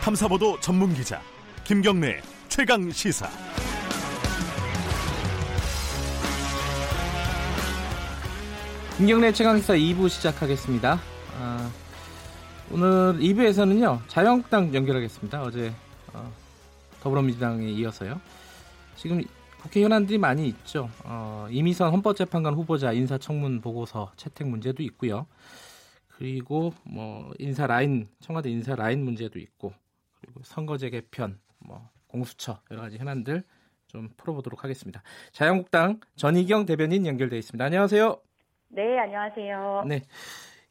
탐사보도 0.00 0.58
전문 0.60 0.94
기자 0.94 1.20
김경래 1.62 2.22
최강 2.48 2.90
시사. 2.90 3.28
김경래 8.96 9.30
최강 9.30 9.58
시사 9.58 9.74
2부 9.74 10.08
시작하겠습니다. 10.08 10.98
아, 11.38 11.70
오늘 12.70 13.18
2부에서는요 13.18 14.00
자유한국당 14.08 14.74
연결하겠습니다. 14.74 15.42
어제 15.42 15.70
어, 16.14 16.32
더불어민주당에 17.02 17.68
이어서요. 17.68 18.18
지금 18.96 19.22
국회 19.60 19.82
현안들이 19.82 20.16
많이 20.16 20.48
있죠. 20.48 20.88
어, 21.04 21.46
이미선 21.50 21.92
헌법재판관 21.92 22.54
후보자 22.54 22.92
인사청문 22.92 23.60
보고서 23.60 24.12
채택 24.16 24.48
문제도 24.48 24.82
있고요. 24.82 25.26
그리고 26.16 26.72
뭐 26.84 27.30
인사 27.38 27.66
라인 27.66 28.08
청와대 28.20 28.48
인사 28.50 28.74
라인 28.74 29.04
문제도 29.04 29.38
있고 29.38 29.74
그리고 30.30 30.42
선거제 30.44 30.90
개편 30.90 31.38
뭐 31.58 31.90
공수처 32.06 32.60
여러 32.70 32.82
가지 32.82 32.98
현안들 32.98 33.42
좀 33.88 34.08
풀어보도록 34.16 34.62
하겠습니다. 34.62 35.02
자유한국당 35.32 35.98
전희경 36.14 36.66
대변인 36.66 37.06
연결돼 37.06 37.36
있습니다. 37.36 37.64
안녕하세요. 37.64 38.16
네, 38.68 38.98
안녕하세요. 38.98 39.84
네. 39.88 40.02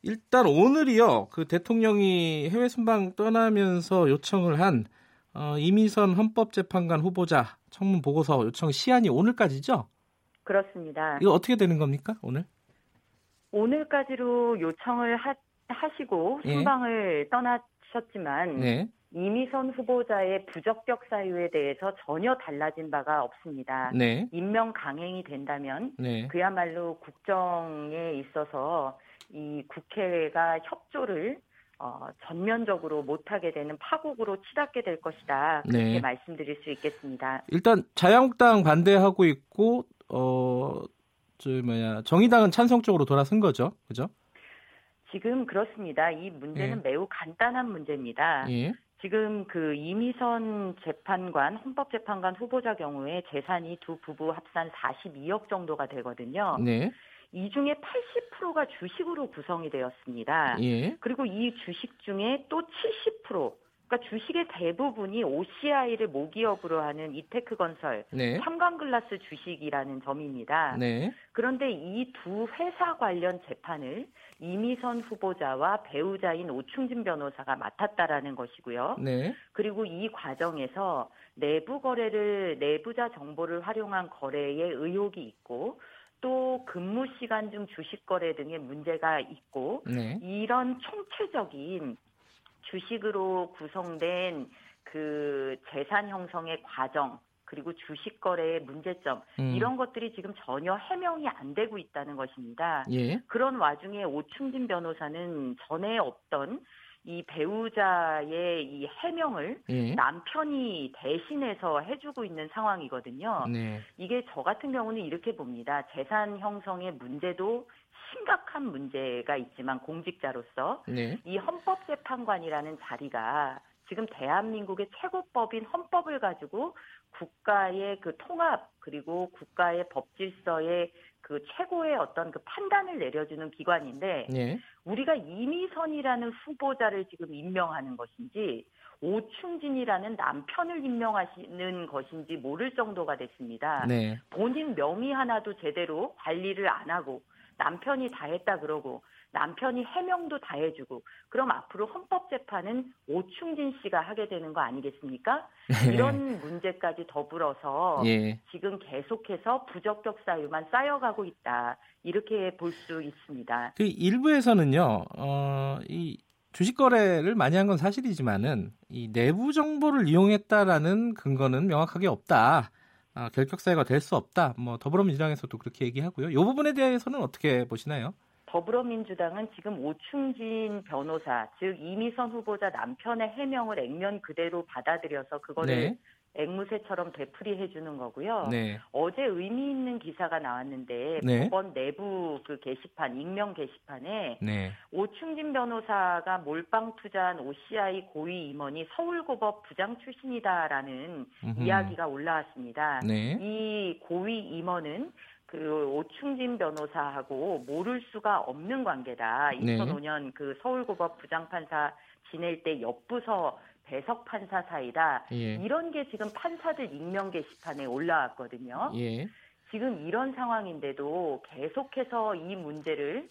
일단 0.02 0.45
오늘이요. 0.48 1.27
그 1.27 1.45
대통령이 1.45 2.50
해외 2.50 2.70
순방 2.70 3.16
떠나면서 3.16 4.09
요청을 4.09 4.62
한 4.62 4.86
어, 5.34 5.58
이미선 5.58 6.14
헌법재판관 6.14 7.02
후보자 7.02 7.58
청문 7.70 8.02
보고서 8.02 8.45
요청 8.45 8.72
시한이 8.72 9.09
오늘까지죠? 9.09 9.89
그렇습니다. 10.44 11.20
이거 11.22 11.31
어떻게 11.31 11.58
되는 11.58 11.78
겁니까? 11.78 12.16
오늘? 12.22 12.45
오늘까지로 13.52 14.62
요청을 14.62 15.17
하, 15.17 15.36
시고 15.98 16.39
예. 16.45 16.53
순방을 16.53 17.30
떠나셨지만 17.30 18.59
네. 18.59 18.89
이미선 19.11 19.71
후보자의 19.71 20.45
부적격 20.47 21.02
사유에 21.09 21.49
대해서 21.49 21.93
전혀 22.05 22.35
달라진 22.35 22.91
바가 22.91 23.23
없습니다. 23.23 23.91
네. 23.95 24.27
임명 24.31 24.71
강행이 24.73 25.23
된다면 25.23 25.93
네. 25.97 26.27
그야말로 26.27 26.99
국정에 26.99 28.13
있어서 28.13 28.99
이 29.31 29.63
국회가 29.67 30.59
협조를 30.63 31.39
어, 31.80 32.07
전면적으로 32.27 33.03
못하게 33.03 33.52
되는 33.52 33.77
파국으로 33.77 34.41
치닫게 34.43 34.81
될 34.83 34.99
것이다. 34.99 35.63
그렇게 35.63 35.93
네. 35.93 35.99
말씀드릴 35.99 36.59
수 36.63 36.69
있겠습니다. 36.71 37.43
일단 37.47 37.83
자유한국당 37.95 38.63
반대하고 38.63 39.25
있고 39.25 39.85
어, 40.09 40.81
저 41.37 41.49
뭐야 41.49 42.02
정의당은 42.03 42.52
찬성 42.52 42.81
쪽으로 42.81 43.05
돌아선 43.05 43.39
거죠, 43.39 43.71
그죠? 43.87 44.09
지금 45.11 45.45
그렇습니다. 45.45 46.11
이 46.11 46.30
문제는 46.30 46.83
매우 46.83 47.07
간단한 47.09 47.71
문제입니다. 47.71 48.45
예. 48.49 48.73
지금 49.02 49.45
그 49.45 49.73
이미선 49.75 50.75
재판관, 50.83 51.55
헌법재판관 51.58 52.36
후보자 52.36 52.75
경우에 52.75 53.23
재산이 53.31 53.78
두 53.81 53.97
부부 54.02 54.31
합산 54.31 54.69
42억 54.72 55.50
정도가 55.50 55.88
되거든요. 55.88 56.58
네. 56.59 56.92
이 57.31 57.50
중에 57.52 57.75
80%가 57.75 58.66
주식으로 58.80 59.30
구성이 59.30 59.70
되었습니다. 59.70 60.58
예. 60.61 60.97
그리고 61.00 61.25
이 61.25 61.53
주식 61.64 62.00
중에 62.00 62.45
또 62.50 62.61
70%, 63.27 63.53
그러니까 63.90 64.08
주식의 64.09 64.48
대부분이 64.50 65.23
OCI를 65.23 66.08
모기업으로 66.09 66.80
하는 66.82 67.16
이테크 67.16 67.56
건설, 67.56 68.06
네. 68.12 68.38
삼광글라스 68.38 69.18
주식이라는 69.18 70.04
점입니다. 70.04 70.78
네. 70.78 71.12
그런데 71.32 71.72
이 71.72 72.12
두 72.23 72.48
회사 72.60 72.98
관련 72.98 73.40
재판을 73.48 74.08
이미선 74.40 75.02
후보자와 75.02 75.84
배우자인 75.84 76.50
오충진 76.50 77.04
변호사가 77.04 77.56
맡았다라는 77.56 78.36
것이고요. 78.36 78.98
네. 79.00 79.36
그리고 79.54 79.86
이 79.86 80.10
과정에서 80.12 81.10
내부 81.34 81.82
거래를 81.82 82.58
내부자 82.60 83.10
정보를 83.10 83.61
활용한 83.61 84.10
거래에 84.10 84.70
의혹이 84.70 85.22
있고 85.22 85.80
또 86.22 86.64
근무 86.66 87.05
시간 87.17 87.49
중 87.49 87.66
주식 87.67 88.05
거래 88.05 88.36
등의 88.36 88.60
문제가 88.60 89.20
있고 89.20 89.83
네. 89.86 90.20
이런 90.22 90.80
총체적인 90.80 91.98
주식으로 92.64 93.53
구성된 93.58 94.49
그 94.83 95.58
재산 95.71 96.09
형성의 96.09 96.61
과정 96.64 97.20
그리고 97.45 97.73
주식 97.73 98.21
거래의 98.21 98.61
문제점 98.61 99.21
음. 99.39 99.55
이런 99.55 99.75
것들이 99.75 100.14
지금 100.14 100.33
전혀 100.45 100.75
해명이 100.75 101.27
안 101.27 101.55
되고 101.55 101.80
있다는 101.80 102.15
것입니다. 102.15 102.86
예. 102.92 103.19
그런 103.27 103.55
와중에 103.55 104.03
오충진 104.03 104.67
변호사는 104.67 105.55
전에 105.67 105.98
없던 105.98 106.61
이 107.05 107.23
배우자의 107.25 108.65
이 108.65 108.86
해명을 108.86 109.61
예. 109.69 109.95
남편이 109.95 110.93
대신해서 110.95 111.80
해주고 111.80 112.23
있는 112.23 112.49
상황이거든요. 112.53 113.45
네. 113.52 113.81
이게 113.98 114.23
저 114.31 114.43
같은 114.43 114.71
경우는 114.71 115.02
이렇게 115.02 115.36
봅니다. 115.36 115.87
재산 115.93 116.37
형성의 116.37 116.93
문제도 116.93 117.67
심각한 118.11 118.65
문제가 118.65 119.37
있지만 119.37 119.80
공직자로서 119.80 120.83
네. 120.87 121.20
이 121.26 121.37
헌법재판관이라는 121.37 122.77
자리가 122.82 123.60
지금 123.87 124.05
대한민국의 124.11 124.87
최고법인 124.99 125.65
헌법을 125.65 126.20
가지고 126.20 126.76
국가의 127.17 127.99
그 128.01 128.15
통합 128.18 128.69
그리고 128.80 129.30
국가의 129.31 129.86
법 129.89 130.06
질서의 130.15 130.92
그 131.21 131.44
최고의 131.56 131.95
어떤 131.95 132.31
그 132.31 132.39
판단을 132.45 133.00
내려주는 133.00 133.51
기관인데 133.51 134.27
예. 134.36 134.60
우리가 134.86 135.16
이미선이라는 135.16 136.31
후보자를 136.31 137.06
지금 137.06 137.33
임명하는 137.33 137.98
것인지 137.98 138.66
오충진이라는 139.01 140.16
남편을 140.16 140.83
임명하시는 140.83 141.88
것인지 141.88 142.38
모를 142.38 142.71
정도가 142.75 143.18
됐습니다. 143.18 143.86
네. 143.88 144.19
본인 144.30 144.75
명의 144.75 145.12
하나도 145.12 145.56
제대로 145.57 146.16
관리를 146.18 146.68
안 146.69 146.89
하고 146.89 147.21
남편이 147.59 148.09
다 148.12 148.25
했다 148.25 148.59
그러고 148.59 149.03
남편이 149.31 149.83
해명도 149.83 150.39
다 150.39 150.57
해주고 150.57 151.03
그럼 151.30 151.51
앞으로 151.51 151.86
헌법재판은 151.86 152.92
오충진 153.07 153.75
씨가 153.83 154.01
하게 154.01 154.27
되는 154.27 154.53
거 154.53 154.62
아니겠습니까? 154.62 155.47
이런 156.18 156.39
문제까지 156.42 157.06
더불어서 157.07 158.01
예. 158.06 158.39
지금 158.50 158.80
계속해서 158.80 159.65
부적격 159.68 160.18
사유만 160.25 160.65
쌓여가고 160.71 161.25
있다 161.25 161.77
이렇게 162.01 162.57
볼 162.57 162.71
수 162.71 163.03
있습니다. 163.03 163.74
그 163.77 163.83
일부에서는요, 163.83 165.06
어, 165.18 165.77
이 165.88 166.18
주식 166.53 166.75
거래를 166.75 167.36
많이 167.36 167.56
한 167.56 167.68
건 167.68 167.77
사실이지만은 167.77 168.71
이 168.89 169.12
내부 169.12 169.51
정보를 169.53 170.07
이용했다라는 170.07 171.13
근거는 171.13 171.68
명확하게 171.68 172.07
없다. 172.07 172.71
아, 173.13 173.30
결격 173.30 173.59
사유가 173.59 173.83
될 173.83 174.00
수 174.01 174.15
없다. 174.15 174.53
뭐 174.57 174.77
더불어민주당에서도 174.77 175.57
그렇게 175.57 175.86
얘기하고요. 175.86 176.30
이 176.30 176.36
부분에 176.36 176.74
대해서는 176.74 177.21
어떻게 177.21 177.65
보시나요? 177.68 178.13
더불어민주당은 178.47 179.50
지금 179.56 179.83
오충진 179.86 180.83
변호사, 180.83 181.48
즉 181.59 181.75
이미선 181.80 182.31
후보자 182.31 182.69
남편의 182.71 183.30
해명을 183.30 183.77
액면 183.80 184.21
그대로 184.21 184.65
받아들여서 184.65 185.39
그거를 185.42 185.75
네. 185.75 185.98
앵무새처럼 186.39 187.12
되풀이해 187.12 187.69
주는 187.69 187.98
거고요. 187.98 188.48
네. 188.50 188.80
어제 188.92 189.22
의미 189.24 189.72
있는 189.72 190.00
기사가 190.00 190.39
나왔는데 190.39 191.19
네. 191.24 191.50
법원 191.50 191.74
내부 191.74 192.39
그 192.45 192.60
게시판 192.60 193.19
익명 193.19 193.54
게시판에 193.54 194.39
네. 194.42 194.72
오충진 194.92 195.54
변호사가 195.54 196.39
몰빵 196.39 196.95
투자한 197.01 197.39
OCI 197.39 198.07
고위 198.13 198.50
임원이 198.50 198.88
서울고법 198.95 199.63
부장 199.63 199.98
출신이다라는 200.00 201.25
음흠. 201.44 201.62
이야기가 201.62 202.07
올라왔습니다. 202.07 203.01
네. 203.06 203.38
이 203.39 204.00
고위 204.00 204.39
임원은 204.39 205.12
그 205.50 205.88
오충진 205.88 206.60
변호사하고 206.60 207.63
모를 207.65 208.01
수가 208.12 208.39
없는 208.42 208.83
관계다. 208.83 209.51
네. 209.62 209.77
2005년 209.77 210.31
그 210.36 210.57
서울고법 210.62 211.18
부장판사 211.18 211.92
지낼 212.30 212.62
때 212.62 212.80
옆부서 212.80 213.60
배석 213.86 214.25
판사 214.25 214.62
사이다. 214.62 215.25
예. 215.31 215.56
이런 215.56 215.90
게 215.92 216.07
지금 216.12 216.28
판사들 216.36 216.94
익명 216.94 217.31
게시판에 217.31 217.86
올라왔거든요. 217.86 218.92
예. 218.96 219.28
지금 219.72 220.07
이런 220.07 220.34
상황인데도 220.34 221.42
계속해서 221.48 222.36
이 222.36 222.56
문제를 222.56 223.28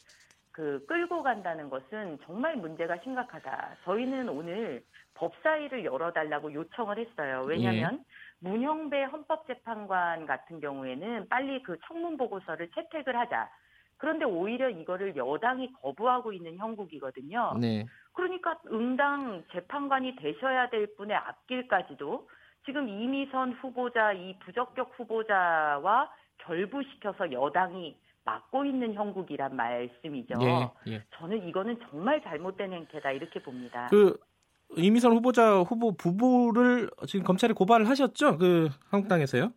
그 0.50 0.84
끌고 0.88 1.22
간다는 1.22 1.70
것은 1.70 2.18
정말 2.24 2.56
문제가 2.56 2.96
심각하다. 3.04 3.76
저희는 3.84 4.28
오늘 4.28 4.82
법사위를 5.14 5.84
열어달라고 5.84 6.52
요청을 6.52 6.98
했어요. 6.98 7.44
왜냐하면 7.46 8.04
문형배 8.40 9.04
헌법재판관 9.04 10.26
같은 10.26 10.60
경우에는 10.60 11.28
빨리 11.28 11.62
그 11.62 11.76
청문 11.86 12.16
보고서를 12.16 12.70
채택을 12.70 13.16
하자. 13.16 13.50
그런데 13.96 14.24
오히려 14.24 14.68
이거를 14.70 15.16
여당이 15.16 15.72
거부하고 15.82 16.32
있는 16.32 16.56
형국이거든요. 16.56 17.54
네. 17.60 17.84
그러니까 18.12 18.56
응당 18.70 19.42
재판관이 19.52 20.16
되셔야 20.16 20.70
될 20.70 20.94
분의 20.96 21.16
앞길까지도 21.16 22.28
지금 22.64 22.88
이미선 22.88 23.54
후보자 23.54 24.12
이 24.12 24.38
부적격 24.40 24.92
후보자와 24.96 26.10
결부시켜서 26.38 27.32
여당이 27.32 27.98
막고 28.24 28.64
있는 28.64 28.94
형국이란 28.94 29.56
말씀이죠. 29.56 30.34
예. 30.42 30.92
예. 30.92 31.02
저는 31.14 31.48
이거는 31.48 31.80
정말 31.88 32.22
잘못된 32.22 32.72
행태다 32.72 33.12
이렇게 33.12 33.40
봅니다. 33.42 33.88
그 33.90 34.18
이미선 34.76 35.12
후보자 35.12 35.60
후보 35.60 35.96
부부를 35.96 36.90
지금 37.06 37.24
검찰에 37.24 37.52
고발을 37.52 37.88
하셨죠? 37.88 38.38
그 38.38 38.68
한국당에서요? 38.90 39.52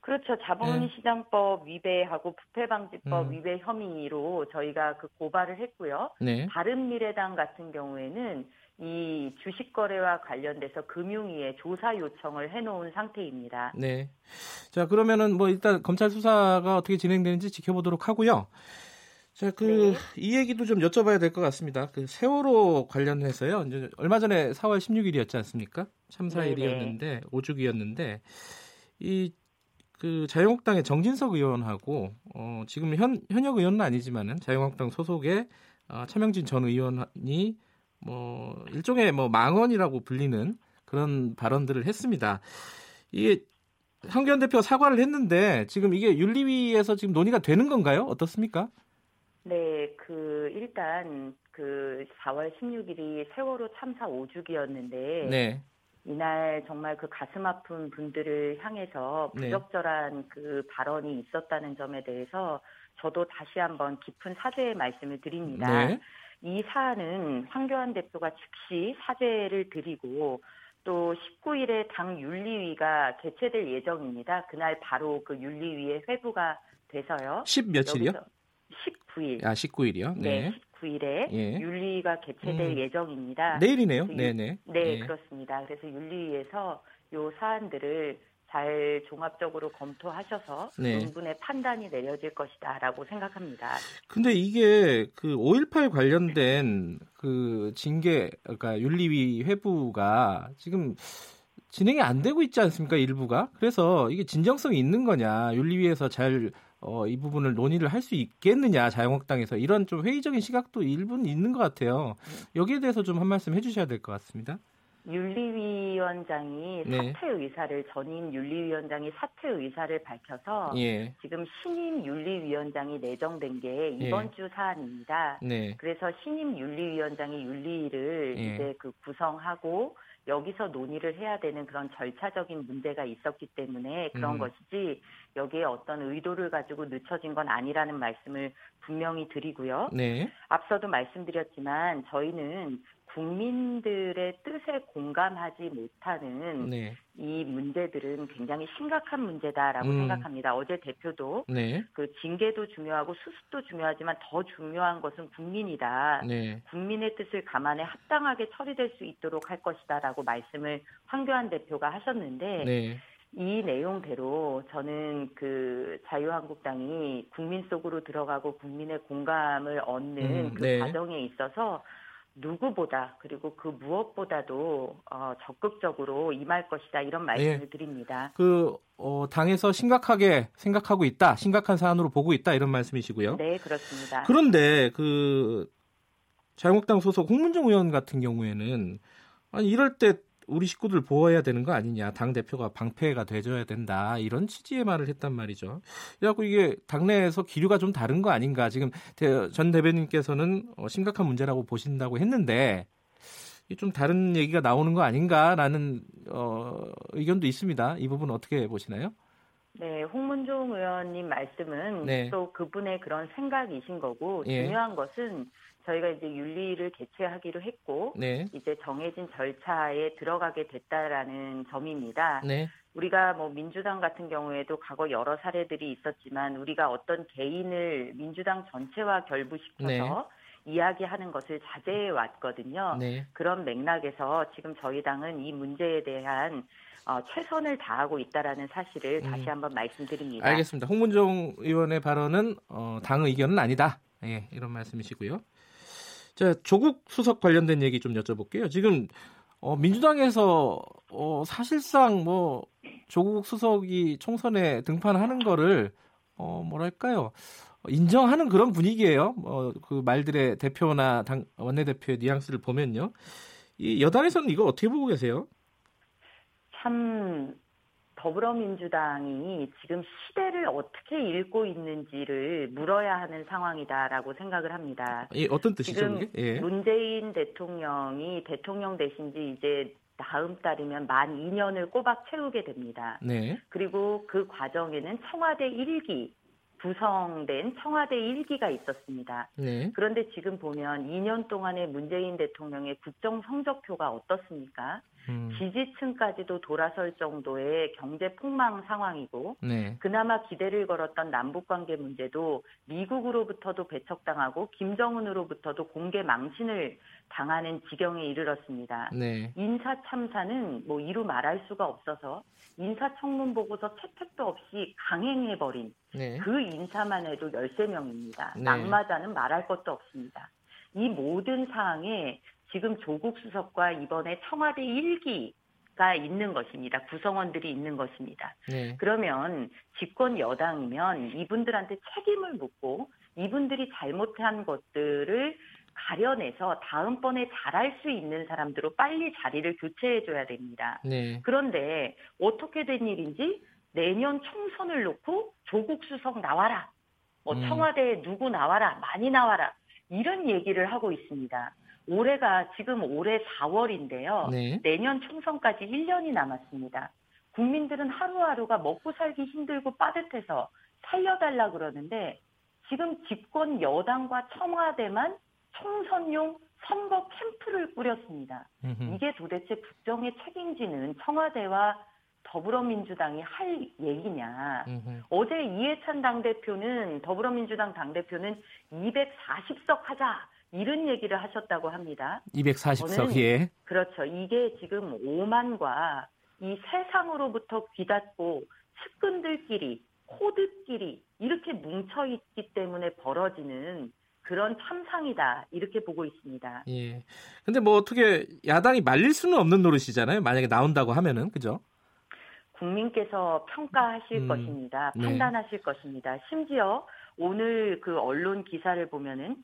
그렇죠. 0.00 0.36
자본시장법 0.42 1.66
위배하고 1.66 2.36
부패방지법 2.36 3.26
음. 3.26 3.32
위배 3.32 3.58
혐의로 3.58 4.44
저희가 4.52 4.98
그 4.98 5.08
고발을 5.18 5.58
했고요. 5.58 6.10
네. 6.20 6.46
바른미래당 6.46 7.34
같은 7.34 7.72
경우에는 7.72 8.46
이 8.80 9.34
주식 9.42 9.72
거래와 9.72 10.20
관련돼서 10.20 10.82
금융위에 10.86 11.56
조사 11.56 11.96
요청을 11.96 12.50
해놓은 12.50 12.92
상태입니다. 12.92 13.72
네. 13.76 14.10
자, 14.72 14.86
그러면은 14.86 15.38
뭐 15.38 15.48
일단 15.48 15.82
검찰 15.82 16.10
수사가 16.10 16.76
어떻게 16.76 16.98
진행되는지 16.98 17.50
지켜보도록 17.50 18.08
하고요. 18.08 18.48
자, 19.34 19.50
그, 19.50 19.94
이 20.16 20.36
얘기도 20.36 20.64
좀 20.64 20.78
여쭤봐야 20.78 21.18
될 21.18 21.32
것 21.32 21.40
같습니다. 21.40 21.90
그 21.90 22.06
세월호 22.06 22.86
관련해서요. 22.88 23.64
이제 23.66 23.90
얼마 23.96 24.20
전에 24.20 24.52
4월 24.52 24.78
16일이었지 24.78 25.34
않습니까? 25.36 25.86
참사일이었는데, 26.10 27.22
오죽이었는데, 27.32 28.20
이, 29.00 29.32
그 29.98 30.26
자유한국당의 30.28 30.84
정진석 30.84 31.34
의원하고, 31.34 32.14
어, 32.34 32.62
지금 32.68 32.94
현, 32.94 33.20
현역 33.30 33.58
의원은 33.58 33.80
아니지만은 33.80 34.38
자유한국당 34.40 34.90
소속의 34.90 35.48
어, 35.88 36.04
차명진 36.06 36.46
전 36.46 36.64
의원이 36.64 37.56
뭐, 38.00 38.64
일종의 38.72 39.10
뭐 39.12 39.28
망언이라고 39.28 40.00
불리는 40.04 40.56
그런 40.84 41.34
발언들을 41.34 41.86
했습니다. 41.86 42.40
이게 43.10 43.40
황교안 44.08 44.38
대표가 44.38 44.62
사과를 44.62 44.98
했는데 45.00 45.66
지금 45.68 45.94
이게 45.94 46.16
윤리위에서 46.18 46.94
지금 46.96 47.12
논의가 47.14 47.38
되는 47.40 47.68
건가요? 47.68 48.02
어떻습니까? 48.04 48.68
네, 49.44 49.94
그 49.96 50.50
일단 50.54 51.34
그 51.52 52.06
4월 52.22 52.52
16일이 52.58 53.26
세월호 53.34 53.68
참사 53.76 54.06
5주기였는데 54.06 55.28
네. 55.28 55.60
이날 56.04 56.64
정말 56.66 56.96
그 56.96 57.08
가슴 57.08 57.46
아픈 57.46 57.90
분들을 57.90 58.58
향해서 58.60 59.32
네. 59.34 59.42
부적절한 59.42 60.28
그 60.28 60.66
발언이 60.72 61.20
있었다는 61.20 61.76
점에 61.76 62.04
대해서 62.04 62.60
저도 63.00 63.26
다시 63.26 63.58
한번 63.58 63.98
깊은 64.00 64.34
사죄의 64.38 64.74
말씀을 64.74 65.20
드립니다. 65.20 65.86
네. 65.86 66.00
이 66.42 66.62
사안은 66.68 67.46
황교안 67.48 67.94
대표가 67.94 68.30
즉시 68.30 68.96
사죄를 69.00 69.70
드리고 69.70 70.42
또 70.84 71.14
19일에 71.14 71.88
당 71.94 72.20
윤리위가 72.20 73.18
개최될 73.22 73.68
예정입니다. 73.68 74.46
그날 74.46 74.78
바로 74.80 75.22
그 75.24 75.36
윤리위에 75.36 76.02
회부가 76.08 76.58
돼서요. 76.88 77.44
10 77.46 77.70
며칠이요? 77.70 78.12
19일. 79.14 79.44
아, 79.44 79.52
19일이요? 79.52 80.18
네, 80.18 80.50
네. 80.50 80.54
19일에 80.80 81.32
예. 81.32 81.58
윤리위가 81.60 82.20
개최될 82.20 82.60
음. 82.60 82.78
예정입니다. 82.78 83.58
내일이네요. 83.58 84.06
그 84.06 84.12
네, 84.12 84.32
네. 84.32 84.58
네, 84.64 84.80
예. 84.80 84.98
그렇습니다. 85.00 85.64
그래서 85.66 85.88
윤리위에서 85.88 86.82
요 87.14 87.32
사안들을 87.38 88.18
잘 88.54 89.02
종합적으로 89.08 89.70
검토하셔서 89.70 90.70
네. 90.78 90.98
명분의 90.98 91.36
판단이 91.40 91.88
내려질 91.88 92.34
것이다라고 92.34 93.04
생각합니다. 93.06 93.72
근데 94.06 94.32
이게 94.32 95.06
그 95.16 95.34
5.18 95.36 95.90
관련된 95.90 97.00
그 97.14 97.72
징계, 97.74 98.30
그러니까 98.44 98.78
윤리위 98.78 99.42
회부가 99.42 100.50
지금 100.56 100.94
진행이 101.70 102.00
안 102.00 102.22
되고 102.22 102.42
있지 102.42 102.60
않습니까? 102.60 102.96
일부가. 102.96 103.48
그래서 103.54 104.08
이게 104.08 104.22
진정성이 104.22 104.78
있는 104.78 105.04
거냐. 105.04 105.52
윤리위에서 105.54 106.08
잘, 106.08 106.52
어, 106.84 107.06
이 107.06 107.16
부분을 107.16 107.54
논의를 107.54 107.88
할 107.88 108.02
수 108.02 108.14
있겠느냐. 108.14 108.90
자유한국당에서. 108.90 109.56
이런 109.56 109.86
좀 109.86 110.04
회의적인 110.04 110.40
시각도 110.40 110.82
일부는 110.82 111.24
있는 111.26 111.52
것 111.52 111.58
같아요. 111.58 112.16
여기에 112.54 112.80
대해서 112.80 113.02
좀 113.02 113.18
한 113.18 113.26
말씀 113.26 113.54
해주셔야 113.54 113.86
될 113.86 114.00
것 114.02 114.12
같습니다. 114.12 114.58
윤리위원장이 115.06 116.82
네. 116.86 117.12
사퇴 117.12 117.28
의사를 117.28 117.84
전임 117.92 118.32
윤리위원장이 118.32 119.10
사퇴 119.16 119.48
의사를 119.48 120.02
밝혀서 120.02 120.72
예. 120.76 121.12
지금 121.20 121.44
신임 121.62 122.04
윤리위원장이 122.06 122.98
내정된 122.98 123.60
게 123.60 123.90
이번 124.00 124.32
주 124.32 124.48
사안입니다. 124.54 125.38
네. 125.42 125.74
그래서 125.76 126.10
신임 126.22 126.58
윤리위원장이 126.58 127.44
윤리를 127.44 128.34
예. 128.38 128.42
이제 128.42 128.74
그 128.78 128.92
구성하고 129.04 129.94
여기서 130.26 130.68
논의를 130.68 131.16
해야 131.16 131.38
되는 131.38 131.66
그런 131.66 131.90
절차적인 131.90 132.66
문제가 132.66 133.04
있었기 133.04 133.48
때문에 133.54 134.10
그런 134.14 134.34
음. 134.34 134.38
것이지 134.38 135.02
여기에 135.36 135.64
어떤 135.64 136.02
의도를 136.02 136.50
가지고 136.50 136.86
늦춰진 136.86 137.34
건 137.34 137.48
아니라는 137.48 137.98
말씀을 137.98 138.52
분명히 138.80 139.28
드리고요. 139.28 139.90
네. 139.92 140.30
앞서도 140.48 140.88
말씀드렸지만 140.88 142.04
저희는 142.08 142.82
국민들의 143.14 144.38
뜻에 144.42 144.80
공감하지 144.88 145.70
못하는 145.72 146.68
네. 146.68 146.96
이 147.16 147.44
문제들은 147.44 148.26
굉장히 148.28 148.66
심각한 148.76 149.20
문제다라고 149.20 149.88
음. 149.88 149.98
생각합니다. 150.00 150.54
어제 150.56 150.78
대표도 150.80 151.44
네. 151.48 151.84
그 151.92 152.12
징계도 152.20 152.66
중요하고 152.68 153.14
수습도 153.14 153.62
중요하지만 153.62 154.16
더 154.20 154.42
중요한 154.42 155.00
것은 155.00 155.30
국민이다. 155.30 156.22
네. 156.26 156.60
국민의 156.70 157.14
뜻을 157.14 157.44
감안해 157.44 157.84
합당하게 157.84 158.50
처리될 158.50 158.94
수 158.98 159.04
있도록 159.04 159.48
할 159.48 159.62
것이다라고 159.62 160.24
말씀을 160.24 160.82
황교안 161.06 161.50
대표가 161.50 161.90
하셨는데 161.90 162.64
네. 162.64 162.98
이 163.36 163.62
내용대로 163.64 164.62
저는 164.70 165.30
그 165.34 165.98
자유한국당이 166.06 167.26
국민 167.30 167.64
속으로 167.68 168.02
들어가고 168.02 168.58
국민의 168.58 168.98
공감을 169.08 169.82
얻는 169.86 170.22
음, 170.22 170.54
그 170.54 170.62
네. 170.62 170.78
과정에 170.78 171.20
있어서 171.20 171.82
누구보다 172.34 173.16
그리고 173.20 173.54
그 173.54 173.68
무엇보다도 173.68 174.96
어, 175.10 175.34
적극적으로 175.46 176.32
임할 176.32 176.68
것이다 176.68 177.02
이런 177.02 177.24
말씀을 177.24 177.60
네. 177.60 177.68
드립니다. 177.70 178.32
그 178.34 178.76
어, 178.96 179.26
당에서 179.30 179.72
심각하게 179.72 180.48
생각하고 180.56 181.04
있다, 181.04 181.36
심각한 181.36 181.76
사안으로 181.76 182.10
보고 182.10 182.32
있다 182.32 182.54
이런 182.54 182.70
말씀이시고요. 182.70 183.36
네 183.36 183.58
그렇습니다. 183.58 184.24
그런데 184.24 184.90
그 184.94 185.70
자유한국당 186.56 187.00
소속 187.00 187.30
홍문정 187.30 187.66
의원 187.68 187.90
같은 187.90 188.20
경우에는 188.20 188.98
아니 189.52 189.68
이럴 189.68 189.98
때 189.98 190.14
우리 190.46 190.66
식구들 190.66 191.00
보호해야 191.02 191.42
되는 191.42 191.62
거 191.62 191.72
아니냐, 191.72 192.12
당 192.12 192.32
대표가 192.32 192.68
방패가 192.68 193.24
돼줘야 193.24 193.64
된다 193.64 194.18
이런 194.18 194.46
취지의 194.46 194.84
말을 194.84 195.08
했단 195.08 195.32
말이죠. 195.32 195.80
그래갖고 196.18 196.42
이게 196.44 196.76
당내에서 196.86 197.42
기류가 197.44 197.78
좀 197.78 197.92
다른 197.92 198.22
거 198.22 198.30
아닌가 198.30 198.68
지금 198.68 198.90
대- 199.16 199.48
전 199.50 199.70
대변인께서는 199.70 200.68
어, 200.76 200.88
심각한 200.88 201.26
문제라고 201.26 201.64
보신다고 201.64 202.18
했는데. 202.18 202.86
이좀 203.70 203.92
다른 203.92 204.36
얘기가 204.36 204.60
나오는 204.60 204.92
거 204.92 205.00
아닌가라는 205.00 206.02
어, 206.28 206.82
의견도 207.12 207.46
있습니다. 207.46 207.96
이 207.98 208.08
부분 208.08 208.30
어떻게 208.30 208.66
보시나요? 208.66 209.14
네, 209.80 210.02
홍문종 210.02 210.74
의원님 210.74 211.30
말씀은 211.30 212.04
네. 212.04 212.28
또 212.30 212.52
그분의 212.52 213.00
그런 213.00 213.26
생각이신 213.34 214.00
거고 214.00 214.44
예. 214.48 214.66
중요한 214.66 214.94
것은 214.94 215.50
저희가 215.86 216.08
이제 216.08 216.26
윤리를 216.26 216.90
개최하기로 216.90 217.60
했고 217.62 218.14
네, 218.16 218.46
이제 218.52 218.76
정해진 218.82 219.28
절차에 219.36 220.14
들어가게 220.16 220.66
됐다라는 220.68 221.66
점입니다. 221.70 222.40
네, 222.44 222.68
우리가 222.94 223.34
뭐 223.34 223.48
민주당 223.50 224.00
같은 224.00 224.28
경우에도 224.28 224.78
과거 224.78 225.10
여러 225.10 225.36
사례들이 225.38 225.92
있었지만 225.92 226.56
우리가 226.56 226.90
어떤 226.90 227.26
개인을 227.28 228.12
민주당 228.14 228.64
전체와 228.70 229.24
결부시켜서 229.26 229.88
네. 229.88 230.72
이야기하는 230.72 231.30
것을 231.30 231.60
자제해 231.60 232.08
왔거든요. 232.10 232.96
네. 232.98 233.26
그런 233.32 233.64
맥락에서 233.64 234.46
지금 234.54 234.74
저희 234.80 235.02
당은 235.02 235.40
이 235.40 235.52
문제에 235.52 236.02
대한 236.02 236.66
어, 237.06 237.20
최선을 237.34 237.76
다하고 237.76 238.18
있다라는 238.18 238.68
사실을 238.68 239.20
음. 239.24 239.30
다시 239.30 239.46
한번 239.46 239.74
말씀드립니다. 239.74 240.48
알겠습니다. 240.48 240.86
홍문종 240.86 241.56
의원의 241.58 242.00
발언은 242.00 242.54
어, 242.70 242.98
당 243.04 243.26
의 243.26 243.34
견은 243.34 243.58
아니다. 243.58 243.98
예, 244.24 244.48
이런 244.52 244.70
말씀이시고요. 244.70 245.38
자, 246.34 246.54
조국 246.62 247.04
수석 247.08 247.40
관련된 247.40 247.82
얘기 247.82 248.00
좀 248.00 248.14
여쭤볼게요. 248.14 248.70
지금 248.70 249.08
어, 249.60 249.76
민주당에서 249.76 250.82
어, 251.10 251.44
사실상 251.46 252.24
뭐 252.24 252.66
조국 253.08 253.46
수석이 253.46 254.18
총선에 254.18 254.82
등판하는 254.82 255.38
거를 255.38 255.92
어, 256.36 256.62
뭐랄까요? 256.68 257.32
인정하는 257.88 258.48
그런 258.48 258.72
분위기예요. 258.72 259.34
어, 259.44 259.72
그 259.82 260.02
말들의 260.04 260.56
대표나 260.58 261.22
당 261.22 261.44
원내대표의 261.56 262.18
뉘앙스를 262.18 262.60
보면요. 262.60 263.12
이 263.78 264.02
여당에서는 264.02 264.50
이거 264.50 264.64
어떻게 264.64 264.88
보고 264.88 265.06
계세요? 265.06 265.46
참 266.82 267.54
더불어민주당이 268.24 269.70
지금 269.82 270.02
시대를 270.02 270.66
어떻게 270.68 271.20
읽고 271.20 271.66
있는지를 271.66 272.68
물어야 272.72 273.20
하는 273.20 273.44
상황이다라고 273.44 274.32
생각을 274.32 274.72
합니다. 274.72 275.28
이 275.34 275.46
어떤 275.50 275.74
뜻이죠, 275.74 276.00
지금? 276.00 276.28
예. 276.36 276.58
문재인 276.58 277.34
대통령이 277.34 278.44
대통령 278.44 278.96
되신 278.96 279.34
지 279.34 279.54
이제 279.58 279.94
다음 280.16 280.56
달이면 280.62 281.06
만 281.06 281.36
2년을 281.36 281.90
꼬박 281.90 282.24
채우게 282.30 282.64
됩니다. 282.64 283.18
네. 283.20 283.58
그리고 283.68 284.24
그 284.26 284.46
과정에는 284.46 285.18
청와대 285.30 285.68
일기 285.68 286.32
구성된 286.80 287.76
청와대 287.82 288.16
일기가 288.16 288.70
있었습니다. 288.70 289.48
네. 289.56 289.90
그런데 289.94 290.28
지금 290.30 290.58
보면 290.58 291.08
2년 291.08 291.48
동안의 291.48 291.88
문재인 291.88 292.36
대통령의 292.38 292.96
국정 293.02 293.42
성적표가 293.42 294.10
어떻습니까? 294.10 295.02
음, 295.28 295.50
지지층까지도 295.58 296.60
돌아설 296.60 297.12
정도의 297.16 297.92
경제 297.92 298.34
폭망 298.34 298.82
상황이고 298.82 299.56
네. 299.62 299.96
그나마 300.00 300.42
기대를 300.42 300.86
걸었던 300.86 301.30
남북 301.30 301.66
관계 301.66 301.96
문제도 301.96 302.62
미국으로부터도 302.86 303.88
배척당하고 303.88 304.70
김정은으로부터도 304.72 305.88
공개 305.88 306.22
망신을 306.22 306.98
당하는 307.30 307.80
지경에 307.88 308.24
이르렀습니다. 308.26 309.10
네. 309.12 309.52
인사 309.56 309.96
참사는 310.06 310.82
뭐 310.86 311.00
이루 311.00 311.24
말할 311.24 311.64
수가 311.68 311.86
없어서 311.86 312.42
인사청문 312.76 313.54
보고서 313.54 313.94
채택도 313.96 314.46
없이 314.48 314.94
강행해버린 315.08 315.94
네. 316.14 316.38
그 316.38 316.60
인사만 316.60 317.26
해도 317.26 317.50
13명입니다. 317.50 318.56
네. 318.56 318.62
낙마자는 318.62 319.32
말할 319.32 319.66
것도 319.66 319.92
없습니다. 319.92 320.50
이 320.94 321.08
모든 321.08 321.66
사항에 321.66 322.40
지금 322.74 322.98
조국 322.98 323.38
수석과 323.38 323.92
이번에 323.92 324.40
청와대 324.48 324.84
일기 324.84 325.54
가 325.94 326.12
있는 326.12 326.52
것입니다. 326.52 326.98
구성원들이 327.02 327.70
있는 327.70 327.96
것입니다. 327.96 328.56
네. 328.68 328.96
그러면 328.98 329.70
집권 330.00 330.40
여당이면 330.40 331.36
이분들한테 331.36 331.98
책임을 332.14 332.54
묻고 332.54 333.08
이분들이 333.36 333.88
잘못한 333.94 334.64
것들을 334.64 335.56
가려내서 335.94 336.80
다음번에 336.80 337.48
잘할 337.48 337.96
수 338.02 338.10
있는 338.10 338.44
사람들로 338.46 338.96
빨리 338.96 339.32
자리를 339.40 339.76
교체해줘야 339.76 340.46
됩니다. 340.46 341.00
네. 341.04 341.40
그런데 341.44 342.16
어떻게 342.40 342.84
된 342.84 343.06
일인지 343.06 343.62
내년 343.92 344.42
총선을 344.42 345.04
놓고 345.04 345.52
조국 345.66 346.04
수석 346.06 346.40
나와라. 346.40 346.90
뭐 347.44 347.54
음. 347.54 347.68
청와대에 347.68 348.22
누구 348.22 348.48
나와라. 348.48 348.98
많이 349.00 349.30
나와라. 349.30 349.72
이런 350.08 350.50
얘기를 350.50 350.90
하고 350.92 351.12
있습니다. 351.12 351.72
올해가 352.06 352.70
지금 352.76 353.02
올해 353.02 353.38
4월인데요. 353.58 354.50
네. 354.50 354.80
내년 354.82 355.20
총선까지 355.22 355.86
1년이 355.86 356.32
남았습니다. 356.32 357.10
국민들은 357.52 358.10
하루하루가 358.10 358.78
먹고 358.78 359.12
살기 359.12 359.44
힘들고 359.44 359.92
빠듯해서 359.92 360.68
살려달라 361.06 361.70
그러는데 361.70 362.40
지금 362.88 363.22
집권 363.26 363.80
여당과 363.80 364.48
청와대만 364.58 365.36
총선용 365.72 366.58
선거 366.86 367.26
캠프를 367.28 367.94
꾸렸습니다. 367.94 368.66
음흠. 368.84 369.14
이게 369.14 369.34
도대체 369.36 369.74
국정의 369.76 370.34
책임지는 370.44 371.14
청와대와 371.22 371.98
더불어민주당이 372.44 373.40
할 373.40 373.88
얘기냐. 373.98 374.84
음흠. 374.86 375.22
어제 375.30 375.64
이해찬 375.64 376.20
당대표는 376.20 377.22
더불어민주당 377.22 377.94
당대표는 377.94 378.60
240석 378.92 380.02
하자 380.02 380.46
이런 380.74 381.06
얘기를 381.08 381.40
하셨다고 381.40 381.88
합니다. 381.88 382.42
240석 382.52 383.28
저는- 383.28 383.36
예. 383.36 383.70
그렇죠. 383.84 384.24
이게 384.24 384.74
지금 384.80 385.14
오만과 385.24 386.26
이 386.60 386.76
세상으로부터 386.90 387.86
귀닫고 387.94 388.64
측근들끼리 389.04 390.02
코드끼리 390.26 391.22
이렇게 391.38 391.72
뭉쳐 391.72 392.26
있기 392.26 392.70
때문에 392.74 393.10
벌어지는 393.16 394.12
그런 394.42 394.76
참상이다 394.78 395.66
이렇게 395.70 396.00
보고 396.04 396.24
있습니다. 396.24 396.84
예. 396.88 397.22
근데 397.64 397.78
뭐 397.80 397.94
어떻게 397.96 398.46
야당이 398.66 399.00
말릴 399.02 399.32
수는 399.32 399.56
없는 399.58 399.80
노릇이잖아요. 399.82 400.40
만약에 400.40 400.66
나온다고 400.66 401.12
하면은 401.12 401.50
그죠? 401.50 401.80
국민께서 402.72 403.64
평가하실 403.70 404.38
음, 404.38 404.48
것입니다. 404.48 405.12
네. 405.14 405.24
판단하실 405.24 405.82
것입니다. 405.82 406.36
심지어 406.48 407.06
오늘 407.38 408.00
그 408.00 408.18
언론 408.18 408.64
기사를 408.64 409.08
보면은 409.08 409.56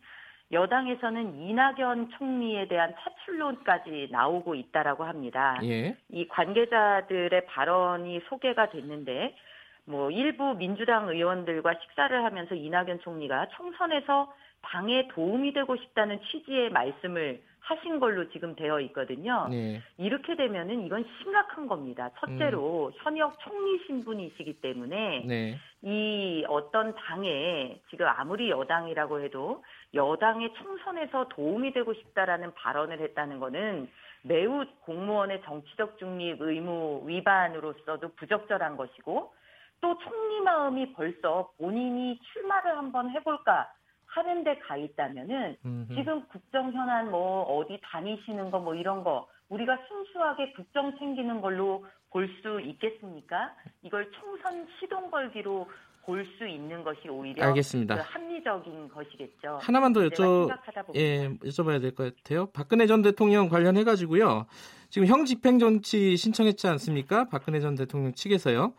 여당에서는 0.53 1.39
이낙연 1.39 2.11
총리에 2.19 2.67
대한 2.69 2.95
차출론까지 2.99 4.09
나오고 4.11 4.55
있다라고 4.57 5.05
합니다. 5.05 5.59
예. 5.63 5.97
이 6.11 6.27
관계자들의 6.27 7.47
발언이 7.47 8.21
소개가 8.29 8.71
됐는데 8.71 9.37
뭐 9.85 10.11
일부 10.11 10.55
민주당 10.55 11.09
의원들과 11.09 11.75
식사를 11.83 12.25
하면서 12.25 12.55
이낙연 12.55 13.01
총리가 13.01 13.49
총선에서 13.57 14.33
당에 14.63 15.09
도움이 15.09 15.53
되고 15.53 15.77
싶다는 15.77 16.21
취지의 16.23 16.71
말씀을 16.71 17.41
하신 17.61 18.01
걸로 18.01 18.29
지금 18.31 18.57
되어 18.57 18.81
있거든요. 18.81 19.47
네. 19.49 19.81
이렇게 19.97 20.35
되면은 20.35 20.87
이건 20.87 21.05
심각한 21.19 21.69
겁니다. 21.69 22.11
첫째로 22.19 22.91
현역 22.97 23.39
총리 23.41 23.79
신분이시기 23.87 24.61
때문에 24.61 25.25
네. 25.27 25.59
이 25.83 26.45
어떤 26.49 26.95
당에 26.95 27.81
지금 27.91 28.07
아무리 28.09 28.51
여당이라고 28.51 29.21
해도 29.21 29.63
여당의 29.95 30.53
총선에서 30.55 31.29
도움이 31.29 31.73
되고 31.73 31.95
싶다라는 31.95 32.55
발언을 32.55 33.01
했다는 33.01 33.39
거는 33.39 33.89
매우 34.23 34.65
공무원의 34.81 35.43
정치적 35.45 35.99
중립 35.99 36.41
의무 36.41 37.03
위반으로서도 37.07 38.15
부적절한 38.17 38.77
것이고 38.77 39.33
또 39.81 39.99
총리 39.99 40.41
마음이 40.41 40.93
벌써 40.93 41.51
본인이 41.59 42.19
출마를 42.33 42.77
한번 42.77 43.11
해볼까 43.11 43.73
하는 44.13 44.43
데 44.45 44.59
가 44.67 44.77
있다면은 44.77 45.57
음흠. 45.65 45.95
지금 45.95 46.27
국정 46.29 46.73
현안 46.73 47.11
뭐 47.11 47.43
어디 47.43 47.79
다니시는 47.83 48.51
거 48.51 48.59
뭐 48.61 48.75
이런 48.75 49.03
거 49.05 49.27
우리가 49.49 49.79
순수하게 49.89 50.53
국정 50.53 50.97
챙기는 50.99 51.41
걸로 51.41 51.85
볼 52.11 52.29
수 52.43 52.61
있겠습니까? 52.61 53.53
이걸 53.83 54.11
총선 54.13 54.67
시동 54.79 55.11
걸기로 55.11 55.69
볼 56.05 56.27
수 56.39 56.47
있는 56.49 56.83
것이 56.83 57.09
오히려 57.09 57.45
알겠습니다. 57.47 57.95
그 57.95 58.01
합리적인 58.05 58.89
것이겠죠. 58.89 59.59
하나만 59.63 59.93
더 59.93 60.01
여쭤. 60.01 60.51
예, 60.97 61.29
여쭤봐야 61.45 61.81
될 61.81 61.95
것 61.95 62.17
같아요. 62.17 62.47
박근혜 62.47 62.87
전 62.87 63.03
대통령 63.03 63.49
관련해 63.49 63.85
가지고요. 63.85 64.47
지금 64.89 65.07
형 65.07 65.25
집행 65.25 65.61
정치 65.61 66.17
신청했지 66.17 66.67
않습니까? 66.67 67.29
박근혜 67.29 67.61
전 67.61 67.77
대통령 67.77 68.13
측에서요. 68.13 68.73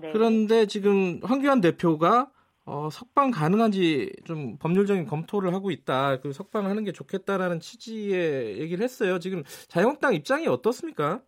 네. 0.00 0.10
그런데 0.12 0.66
지금 0.66 1.20
황교안 1.22 1.60
대표가 1.60 2.28
어, 2.66 2.88
석방 2.90 3.30
가능한지 3.30 4.12
좀 4.24 4.56
법률적인 4.58 5.06
검토를 5.06 5.52
하고 5.52 5.70
있다. 5.70 6.20
그 6.20 6.32
석방하는 6.32 6.84
게 6.84 6.92
좋겠다라는 6.92 7.60
취지의 7.60 8.58
얘기를 8.58 8.82
했어요. 8.82 9.18
지금 9.18 9.42
자유한국당 9.68 10.14
입장이 10.14 10.46
어떻습니까? 10.48 11.22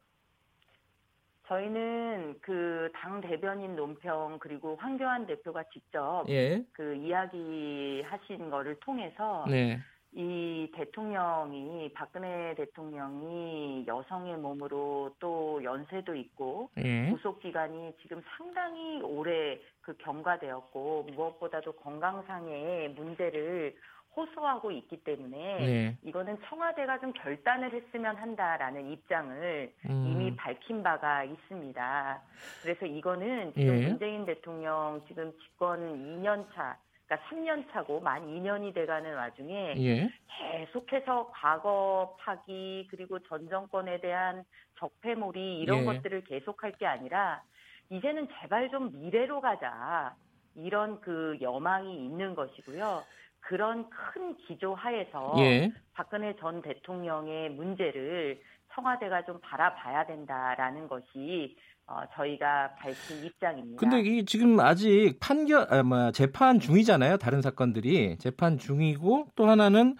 저희는 1.49 2.40
그 2.40 2.76
당 3.07 3.21
대변인 3.21 3.76
논평 3.76 4.38
그리고 4.40 4.76
황교안 4.76 5.26
대표가 5.26 5.62
직접 5.73 6.25
예. 6.28 6.64
그 6.73 6.97
이야기 6.97 8.02
하신 8.05 8.50
거를 8.50 8.78
통해서 8.81 9.45
네. 9.49 9.78
이 10.18 10.70
대통령이 10.75 11.92
박근혜 11.92 12.54
대통령이 12.54 13.85
여성의 13.87 14.38
몸으로 14.38 15.14
또 15.18 15.62
연세도 15.62 16.14
있고 16.14 16.70
예. 16.78 17.11
구속 17.11 17.38
기간이 17.40 17.92
지금 18.00 18.23
상당히 18.35 19.02
오래 19.02 19.61
그 19.82 19.94
경과되었고 19.99 21.08
무엇보다도 21.12 21.73
건강상의 21.73 22.94
문제를 22.94 23.76
호소하고 24.16 24.70
있기 24.70 25.04
때문에 25.04 25.37
네. 25.37 25.99
이거는 26.02 26.38
청와대가 26.49 26.99
좀 26.99 27.12
결단을 27.12 27.70
했으면 27.75 28.16
한다라는 28.16 28.90
입장을 28.90 29.70
음. 29.90 30.06
이미 30.06 30.35
밝힌 30.35 30.82
바가 30.82 31.25
있습니다. 31.25 32.23
그래서 32.62 32.87
이거는 32.87 33.52
지금 33.52 33.76
예. 33.76 33.88
문재인 33.88 34.25
대통령 34.25 35.02
지금 35.08 35.30
집권 35.40 35.80
2년 36.23 36.46
차, 36.54 36.78
그러니까 37.06 37.28
3년 37.28 37.70
차고 37.72 38.00
만 38.00 38.26
2년이 38.26 38.75
돼가는 38.75 39.14
와중에 39.14 39.75
예. 39.78 40.10
계속해서 40.28 41.30
과거 41.32 42.16
파기 42.20 42.88
그리고 42.90 43.18
전 43.20 43.48
정권에 43.48 44.00
대한 44.00 44.44
적폐몰이 44.78 45.60
이런 45.60 45.80
예. 45.80 45.84
것들을 45.84 46.25
계속할 46.25 46.72
게 46.72 46.86
아니라 46.86 47.42
이제는 47.90 48.28
제발 48.40 48.68
좀 48.70 48.90
미래로 48.92 49.40
가자 49.40 50.14
이런 50.56 51.00
그 51.00 51.38
여망이 51.40 52.04
있는 52.04 52.34
것이고요. 52.34 53.04
그런 53.49 53.88
큰 53.91 54.37
기조 54.37 54.75
하에서 54.75 55.35
예. 55.38 55.73
박근혜 55.95 56.35
전 56.37 56.62
대통령의 56.62 57.50
문제를 57.50 58.41
청와대가 58.75 59.25
좀 59.25 59.41
바라봐야 59.41 60.07
된다라는 60.07 60.88
것이 60.88 61.57
어, 61.87 62.00
저희가 62.15 62.75
밝힌 62.75 63.25
입장입니다. 63.25 63.79
근데 63.79 64.00
이 64.00 64.25
지금 64.25 64.59
아직 64.59 65.19
판결 65.21 65.73
아, 65.73 65.83
뭐 65.85 66.11
재판 66.11 66.59
중이잖아요. 66.59 67.19
다른 67.19 67.41
사건들이 67.41 68.19
재판 68.19 68.59
중이고 68.59 69.29
또 69.37 69.49
하나는 69.49 69.97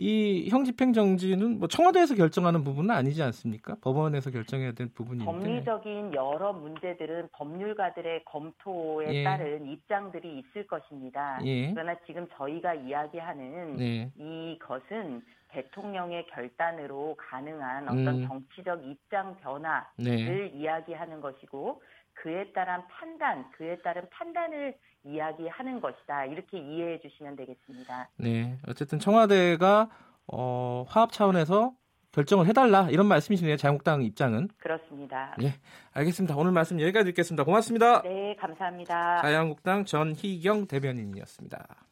이 0.00 0.48
형집행 0.48 0.92
정지는 0.92 1.58
뭐 1.58 1.66
청와대에서 1.66 2.14
결정하는 2.14 2.62
부분은 2.62 2.94
아니지 2.94 3.20
않습니까? 3.24 3.74
법원에서 3.80 4.30
결정해야 4.30 4.70
될 4.70 4.86
부분인데. 4.88 5.24
법리적인 5.24 6.14
여러 6.14 6.52
문제들은 6.52 7.30
법률가들의 7.32 8.24
검토에 8.24 9.12
예. 9.12 9.24
따른 9.24 9.66
입장들이 9.66 10.38
있을 10.38 10.68
것입니다. 10.68 11.40
예. 11.44 11.72
그러나 11.72 11.96
지금 12.06 12.28
저희가 12.36 12.74
이야기하는 12.74 13.76
네. 13.76 14.12
이것은 14.16 15.20
대통령의 15.48 16.26
결단으로 16.28 17.16
가능한 17.18 17.88
어떤 17.88 18.08
음. 18.08 18.28
정치적 18.28 18.86
입장 18.86 19.36
변화를 19.38 19.84
네. 19.96 20.52
이야기하는 20.54 21.20
것이고 21.20 21.82
그에 22.22 22.52
따른 22.52 22.82
판단, 22.88 23.50
그에 23.52 23.78
따른 23.78 24.08
판단을 24.10 24.76
이야기하는 25.04 25.80
것이다. 25.80 26.26
이렇게 26.26 26.58
이해해 26.58 27.00
주시면 27.00 27.36
되겠습니다. 27.36 28.10
네. 28.16 28.58
어쨌든 28.68 28.98
청와대가 28.98 29.88
어, 30.26 30.84
화합 30.88 31.12
차원에서 31.12 31.72
결정을 32.12 32.46
해달라 32.46 32.88
이런 32.90 33.06
말씀이시네요. 33.06 33.56
자유한국당 33.56 34.02
입장은. 34.02 34.48
그렇습니다. 34.58 35.34
네, 35.38 35.54
알겠습니다. 35.92 36.36
오늘 36.36 36.52
말씀 36.52 36.80
여기까지 36.80 37.06
듣겠습니다. 37.06 37.44
고맙습니다. 37.44 38.02
네, 38.02 38.34
감사합니다. 38.36 39.22
자유한국당 39.22 39.84
전희경 39.84 40.66
대변인이었습니다. 40.66 41.87